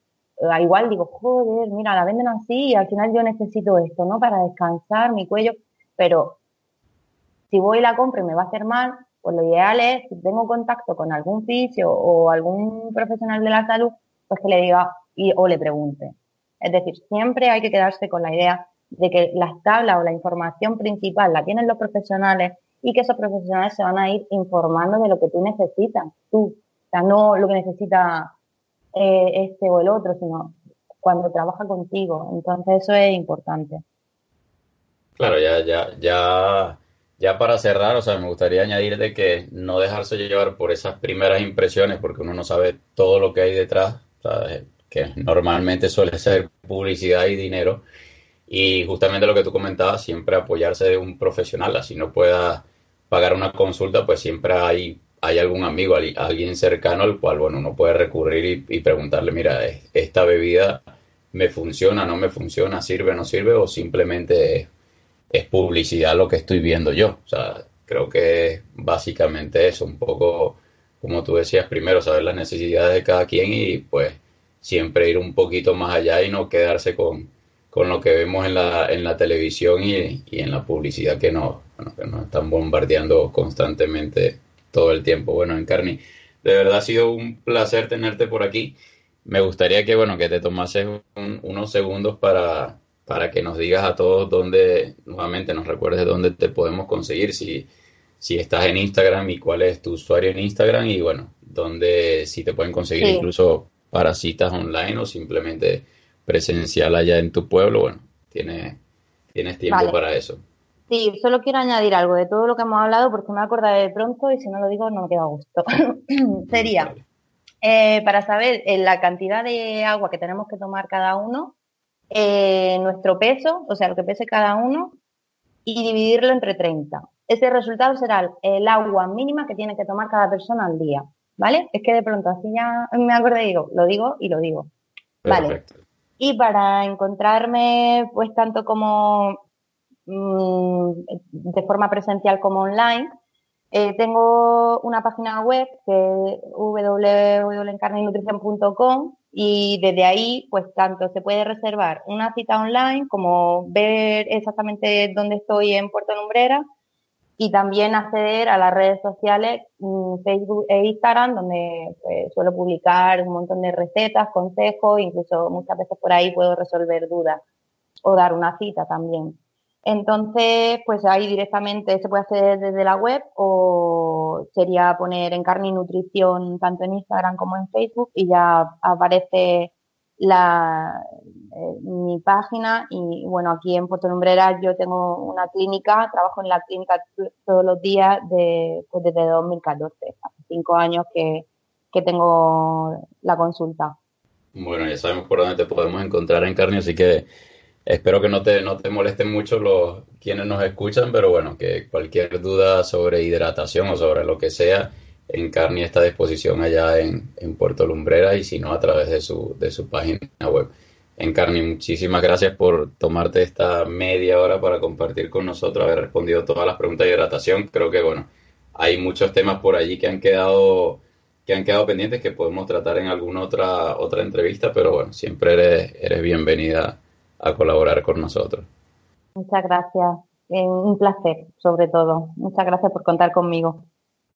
Ah, 0.48 0.60
igual 0.60 0.88
digo, 0.88 1.06
joder, 1.06 1.70
mira, 1.70 1.94
la 1.94 2.04
venden 2.04 2.28
así 2.28 2.70
y 2.70 2.74
al 2.74 2.88
final 2.88 3.12
yo 3.14 3.22
necesito 3.22 3.78
esto, 3.78 4.04
¿no? 4.04 4.18
Para 4.18 4.38
descansar 4.44 5.12
mi 5.12 5.26
cuello, 5.26 5.52
pero 5.96 6.38
si 7.50 7.58
voy 7.58 7.78
y 7.78 7.80
la 7.82 7.96
compro 7.96 8.22
y 8.22 8.24
me 8.24 8.34
va 8.34 8.42
a 8.42 8.46
hacer 8.46 8.64
mal, 8.64 8.94
pues 9.20 9.36
lo 9.36 9.42
ideal 9.42 9.80
es, 9.80 10.08
si 10.08 10.20
tengo 10.22 10.46
contacto 10.46 10.96
con 10.96 11.12
algún 11.12 11.44
fisio 11.44 11.90
o 11.92 12.30
algún 12.30 12.94
profesional 12.94 13.42
de 13.42 13.50
la 13.50 13.66
salud, 13.66 13.90
pues 14.28 14.40
que 14.40 14.48
le 14.48 14.62
diga 14.62 14.92
y, 15.14 15.32
o 15.36 15.46
le 15.48 15.58
pregunte. 15.58 16.14
Es 16.60 16.72
decir, 16.72 16.94
siempre 17.08 17.48
hay 17.48 17.62
que 17.62 17.70
quedarse 17.70 18.08
con 18.08 18.22
la 18.22 18.34
idea 18.34 18.68
de 18.90 19.10
que 19.10 19.30
las 19.34 19.62
tablas 19.62 19.96
o 19.98 20.02
la 20.02 20.12
información 20.12 20.76
principal 20.76 21.32
la 21.32 21.44
tienen 21.44 21.66
los 21.66 21.78
profesionales 21.78 22.52
y 22.82 22.92
que 22.92 23.00
esos 23.00 23.16
profesionales 23.16 23.74
se 23.74 23.82
van 23.82 23.98
a 23.98 24.10
ir 24.10 24.26
informando 24.30 25.02
de 25.02 25.08
lo 25.08 25.18
que 25.18 25.28
tú 25.28 25.42
necesitas, 25.42 26.04
tú. 26.30 26.56
O 26.56 26.88
sea, 26.90 27.02
no 27.02 27.36
lo 27.36 27.46
que 27.48 27.54
necesita 27.54 28.32
eh, 28.94 29.50
este 29.50 29.70
o 29.70 29.80
el 29.80 29.88
otro, 29.88 30.14
sino 30.18 30.54
cuando 30.98 31.30
trabaja 31.30 31.66
contigo. 31.66 32.30
Entonces 32.32 32.82
eso 32.82 32.92
es 32.92 33.12
importante. 33.12 33.78
Claro, 35.14 35.38
ya, 35.38 35.64
ya, 35.64 35.88
ya, 35.98 36.78
ya 37.18 37.38
para 37.38 37.58
cerrar, 37.58 37.94
o 37.96 38.02
sea, 38.02 38.18
me 38.18 38.28
gustaría 38.28 38.62
añadir 38.62 38.96
de 38.96 39.12
que 39.12 39.48
no 39.52 39.78
dejarse 39.78 40.16
llevar 40.16 40.56
por 40.56 40.72
esas 40.72 40.98
primeras 40.98 41.42
impresiones, 41.42 41.98
porque 41.98 42.22
uno 42.22 42.32
no 42.32 42.42
sabe 42.42 42.80
todo 42.94 43.20
lo 43.20 43.34
que 43.34 43.42
hay 43.42 43.52
detrás, 43.52 44.00
que 44.90 45.12
normalmente 45.16 45.88
suele 45.88 46.18
ser 46.18 46.50
publicidad 46.66 47.26
y 47.26 47.36
dinero. 47.36 47.84
Y 48.48 48.84
justamente 48.86 49.26
lo 49.26 49.34
que 49.34 49.44
tú 49.44 49.52
comentabas, 49.52 50.04
siempre 50.04 50.36
apoyarse 50.36 50.84
de 50.86 50.96
un 50.98 51.18
profesional, 51.18 51.76
así 51.76 51.94
no 51.94 52.12
pueda 52.12 52.64
pagar 53.08 53.34
una 53.34 53.52
consulta, 53.52 54.04
pues 54.06 54.20
siempre 54.20 54.54
hay 54.54 55.00
hay 55.20 55.38
algún 55.38 55.64
amigo, 55.64 55.96
alguien 55.96 56.56
cercano 56.56 57.02
al 57.02 57.18
cual, 57.20 57.38
bueno, 57.38 57.58
uno 57.58 57.76
puede 57.76 57.94
recurrir 57.94 58.64
y, 58.68 58.80
preguntarle, 58.80 59.32
mira, 59.32 59.60
esta 59.92 60.24
bebida 60.24 60.82
me 61.32 61.48
funciona, 61.50 62.06
no 62.06 62.16
me 62.16 62.30
funciona, 62.30 62.80
sirve, 62.82 63.14
no 63.14 63.24
sirve, 63.24 63.52
o 63.52 63.66
simplemente 63.66 64.68
es, 65.30 65.44
publicidad 65.46 66.16
lo 66.16 66.28
que 66.28 66.36
estoy 66.36 66.60
viendo 66.60 66.92
yo. 66.92 67.18
O 67.24 67.28
sea, 67.28 67.64
creo 67.84 68.08
que 68.08 68.52
es 68.52 68.62
básicamente 68.74 69.68
eso, 69.68 69.84
un 69.84 69.98
poco, 69.98 70.56
como 71.00 71.22
tú 71.22 71.36
decías, 71.36 71.66
primero 71.66 72.00
saber 72.00 72.22
las 72.24 72.34
necesidades 72.36 72.94
de 72.94 73.04
cada 73.04 73.26
quien 73.26 73.52
y 73.52 73.78
pues 73.78 74.14
siempre 74.60 75.08
ir 75.08 75.18
un 75.18 75.34
poquito 75.34 75.74
más 75.74 75.94
allá 75.94 76.22
y 76.22 76.30
no 76.30 76.48
quedarse 76.48 76.94
con, 76.94 77.28
con 77.70 77.88
lo 77.88 78.00
que 78.00 78.10
vemos 78.10 78.46
en 78.46 78.54
la, 78.54 78.86
en 78.92 79.04
la 79.04 79.16
televisión 79.16 79.82
y, 79.82 80.22
y 80.30 80.40
en 80.40 80.50
la 80.50 80.64
publicidad 80.64 81.18
que 81.18 81.32
nos, 81.32 81.56
que 81.96 82.06
nos 82.06 82.24
están 82.24 82.50
bombardeando 82.50 83.32
constantemente 83.32 84.38
todo 84.70 84.92
el 84.92 85.02
tiempo. 85.02 85.32
Bueno, 85.32 85.56
Encarni, 85.56 85.98
de 86.42 86.54
verdad 86.54 86.78
ha 86.78 86.82
sido 86.82 87.10
un 87.12 87.36
placer 87.36 87.88
tenerte 87.88 88.26
por 88.26 88.42
aquí. 88.42 88.76
Me 89.24 89.40
gustaría 89.40 89.84
que, 89.84 89.94
bueno, 89.94 90.16
que 90.18 90.28
te 90.28 90.40
tomases 90.40 90.86
unos 91.42 91.70
segundos 91.70 92.18
para, 92.18 92.78
para 93.04 93.30
que 93.30 93.42
nos 93.42 93.58
digas 93.58 93.84
a 93.84 93.94
todos 93.94 94.30
dónde, 94.30 94.94
nuevamente 95.04 95.54
nos 95.54 95.66
recuerdes 95.66 96.06
dónde 96.06 96.30
te 96.32 96.48
podemos 96.48 96.86
conseguir, 96.86 97.34
si, 97.34 97.66
si 98.18 98.38
estás 98.38 98.66
en 98.66 98.76
Instagram 98.78 99.28
y 99.30 99.38
cuál 99.38 99.62
es 99.62 99.82
tu 99.82 99.92
usuario 99.92 100.30
en 100.30 100.38
Instagram 100.38 100.86
y, 100.86 101.00
bueno, 101.00 101.32
dónde, 101.42 102.26
si 102.26 102.44
te 102.44 102.54
pueden 102.54 102.72
conseguir 102.72 103.08
incluso 103.08 103.68
para 103.90 104.14
citas 104.14 104.52
online 104.52 104.98
o 104.98 105.06
simplemente 105.06 105.84
presencial 106.24 106.94
allá 106.94 107.18
en 107.18 107.32
tu 107.32 107.48
pueblo, 107.48 107.80
bueno, 107.80 107.98
tienes, 108.28 108.76
tienes 109.32 109.58
tiempo 109.58 109.90
para 109.90 110.12
eso. 110.14 110.38
Sí, 110.88 111.12
solo 111.22 111.40
quiero 111.40 111.58
añadir 111.58 111.94
algo 111.94 112.14
de 112.14 112.26
todo 112.26 112.48
lo 112.48 112.56
que 112.56 112.62
hemos 112.62 112.80
hablado 112.80 113.10
porque 113.10 113.32
me 113.32 113.40
acordaré 113.40 113.82
de 113.82 113.90
pronto 113.90 114.30
y 114.32 114.38
si 114.38 114.48
no 114.48 114.58
lo 114.58 114.68
digo 114.68 114.90
no 114.90 115.02
me 115.02 115.08
queda 115.08 115.24
gusto. 115.24 115.64
Sería, 116.50 116.94
eh, 117.62 118.02
para 118.04 118.22
saber 118.22 118.62
eh, 118.64 118.78
la 118.78 119.00
cantidad 119.00 119.44
de 119.44 119.84
agua 119.84 120.10
que 120.10 120.18
tenemos 120.18 120.48
que 120.48 120.56
tomar 120.56 120.88
cada 120.88 121.16
uno, 121.16 121.54
eh, 122.08 122.78
nuestro 122.80 123.18
peso, 123.18 123.66
o 123.68 123.76
sea, 123.76 123.88
lo 123.88 123.96
que 123.96 124.02
pese 124.02 124.26
cada 124.26 124.56
uno, 124.56 124.92
y 125.64 125.82
dividirlo 125.82 126.32
entre 126.32 126.54
30. 126.54 127.02
ese 127.28 127.50
resultado 127.50 127.96
será 127.96 128.32
el 128.42 128.66
agua 128.66 129.06
mínima 129.06 129.46
que 129.46 129.54
tiene 129.54 129.76
que 129.76 129.84
tomar 129.84 130.08
cada 130.08 130.28
persona 130.28 130.66
al 130.66 130.78
día, 130.78 131.04
¿vale? 131.40 131.68
Es 131.72 131.82
que 131.82 131.94
de 131.94 132.02
pronto 132.02 132.28
así 132.28 132.52
ya 132.54 132.86
me 132.92 133.14
acordé 133.14 133.44
y 133.44 133.46
digo, 133.48 133.70
lo 133.74 133.86
digo 133.86 134.16
y 134.20 134.28
lo 134.28 134.38
digo. 134.40 134.66
Vale. 135.24 135.64
Y 136.18 136.36
para 136.36 136.84
encontrarme, 136.84 138.10
pues 138.12 138.34
tanto 138.34 138.66
como 138.66 139.38
mm, 140.04 140.90
de 141.32 141.62
forma 141.62 141.88
presencial 141.88 142.40
como 142.40 142.60
online, 142.60 143.08
eh, 143.70 143.96
tengo 143.96 144.80
una 144.80 145.02
página 145.02 145.40
web 145.40 145.66
que 145.86 145.92
es 145.92 146.40
www.encarnenutrición.com 146.54 149.14
y 149.32 149.80
desde 149.80 150.04
ahí, 150.04 150.46
pues 150.50 150.66
tanto 150.74 151.08
se 151.14 151.22
puede 151.22 151.44
reservar 151.44 152.02
una 152.06 152.34
cita 152.34 152.60
online 152.60 153.08
como 153.08 153.64
ver 153.70 154.26
exactamente 154.28 155.10
dónde 155.16 155.36
estoy 155.36 155.72
en 155.72 155.88
Puerto 155.88 156.14
Lumbrera 156.14 156.62
y 157.42 157.50
también 157.50 157.94
acceder 157.94 158.50
a 158.50 158.58
las 158.58 158.74
redes 158.74 159.00
sociales 159.00 159.62
mm, 159.78 160.22
Facebook 160.24 160.66
e 160.68 160.84
Instagram, 160.84 161.36
donde 161.36 161.96
pues, 162.02 162.34
suelo 162.34 162.54
publicar 162.54 163.22
un 163.22 163.32
montón 163.32 163.62
de 163.62 163.72
recetas, 163.72 164.28
consejos, 164.34 165.00
incluso 165.00 165.48
muchas 165.48 165.78
veces 165.78 165.96
por 165.98 166.12
ahí 166.12 166.34
puedo 166.34 166.54
resolver 166.54 167.08
dudas 167.08 167.40
o 168.02 168.14
dar 168.14 168.34
una 168.34 168.58
cita 168.58 168.84
también. 168.84 169.38
Entonces, 169.84 170.80
pues 170.84 171.02
ahí 171.06 171.26
directamente 171.28 171.98
se 171.98 172.10
puede 172.10 172.24
hacer 172.24 172.58
desde 172.58 172.84
la 172.84 172.96
web 172.96 173.22
o 173.36 174.44
sería 174.52 174.94
poner 174.98 175.32
en 175.32 175.42
carne 175.42 175.68
y 175.68 175.72
nutrición 175.72 176.58
tanto 176.58 176.84
en 176.84 176.92
Instagram 176.92 177.36
como 177.36 177.56
en 177.56 177.68
Facebook 177.68 178.10
y 178.12 178.28
ya 178.28 178.68
aparece 178.82 179.72
la, 180.20 181.02
eh, 181.56 181.80
mi 181.82 182.20
página 182.20 182.86
y 182.90 183.24
bueno, 183.26 183.50
aquí 183.50 183.76
en 183.76 183.88
Puerto 183.88 184.08
Lumbrera 184.08 184.60
yo 184.62 184.76
tengo 184.76 185.16
una 185.16 185.48
clínica, 185.48 186.08
trabajo 186.12 186.42
en 186.42 186.48
la 186.48 186.60
clínica 186.60 187.02
todos 187.44 187.64
los 187.64 187.80
días 187.82 188.20
de, 188.30 188.84
pues 188.90 189.04
desde 189.04 189.26
2014, 189.26 189.94
hace 190.22 190.42
cinco 190.48 190.76
años 190.76 191.04
que, 191.12 191.46
que 191.92 192.02
tengo 192.02 193.08
la 193.22 193.36
consulta. 193.36 193.98
Bueno, 194.54 194.86
ya 194.86 194.96
sabemos 194.96 195.26
por 195.26 195.38
dónde 195.38 195.56
te 195.56 195.66
podemos 195.66 196.02
encontrar 196.02 196.44
en 196.44 196.54
carne, 196.54 196.78
así 196.78 196.94
que 196.94 197.26
Espero 197.84 198.20
que 198.20 198.28
no 198.28 198.42
te, 198.42 198.60
no 198.62 198.76
te 198.76 198.90
molesten 198.90 199.32
mucho 199.32 199.58
los 199.58 200.04
quienes 200.20 200.46
nos 200.46 200.62
escuchan, 200.62 201.10
pero 201.12 201.30
bueno, 201.30 201.56
que 201.56 201.88
cualquier 201.88 202.40
duda 202.40 202.84
sobre 202.84 203.22
hidratación 203.22 203.88
o 203.88 203.96
sobre 203.96 204.24
lo 204.24 204.36
que 204.36 204.50
sea, 204.50 204.90
Encarni 205.32 205.82
está 205.82 206.00
a 206.00 206.04
disposición 206.04 206.62
allá 206.62 206.98
en, 206.98 207.30
en, 207.36 207.56
Puerto 207.56 207.86
Lumbrera 207.86 208.34
y 208.34 208.44
si 208.44 208.58
no 208.58 208.72
a 208.72 208.80
través 208.80 209.08
de 209.10 209.20
su, 209.20 209.56
de 209.58 209.70
su 209.70 209.88
página 209.88 210.20
web. 210.50 210.68
Encarni, 211.16 211.62
muchísimas 211.62 212.22
gracias 212.22 212.56
por 212.56 212.92
tomarte 212.96 213.42
esta 213.42 213.84
media 213.84 214.40
hora 214.40 214.60
para 214.60 214.80
compartir 214.80 215.28
con 215.28 215.44
nosotros, 215.46 215.84
haber 215.84 216.00
respondido 216.00 216.44
todas 216.44 216.66
las 216.66 216.76
preguntas 216.76 217.06
de 217.06 217.12
hidratación. 217.12 217.68
Creo 217.68 217.90
que 217.90 218.02
bueno, 218.02 218.26
hay 218.74 218.98
muchos 218.98 219.32
temas 219.32 219.60
por 219.60 219.76
allí 219.76 219.98
que 219.98 220.08
han 220.08 220.20
quedado 220.20 221.00
que 221.44 221.54
han 221.54 221.64
quedado 221.64 221.86
pendientes 221.86 222.20
que 222.20 222.30
podemos 222.30 222.66
tratar 222.66 222.98
en 222.98 223.08
alguna 223.08 223.42
otra 223.42 223.98
otra 223.98 224.22
entrevista, 224.22 224.72
pero 224.72 224.92
bueno, 224.92 225.12
siempre 225.12 225.52
eres, 225.54 225.94
eres 226.00 226.22
bienvenida 226.22 226.98
a 227.38 227.54
colaborar 227.54 228.02
con 228.02 228.20
nosotros. 228.20 228.64
Muchas 229.34 229.64
gracias. 229.64 230.18
Un 230.48 230.98
placer, 230.98 231.46
sobre 231.58 231.88
todo. 231.88 232.30
Muchas 232.36 232.66
gracias 232.66 232.92
por 232.92 233.02
contar 233.02 233.30
conmigo. 233.32 233.84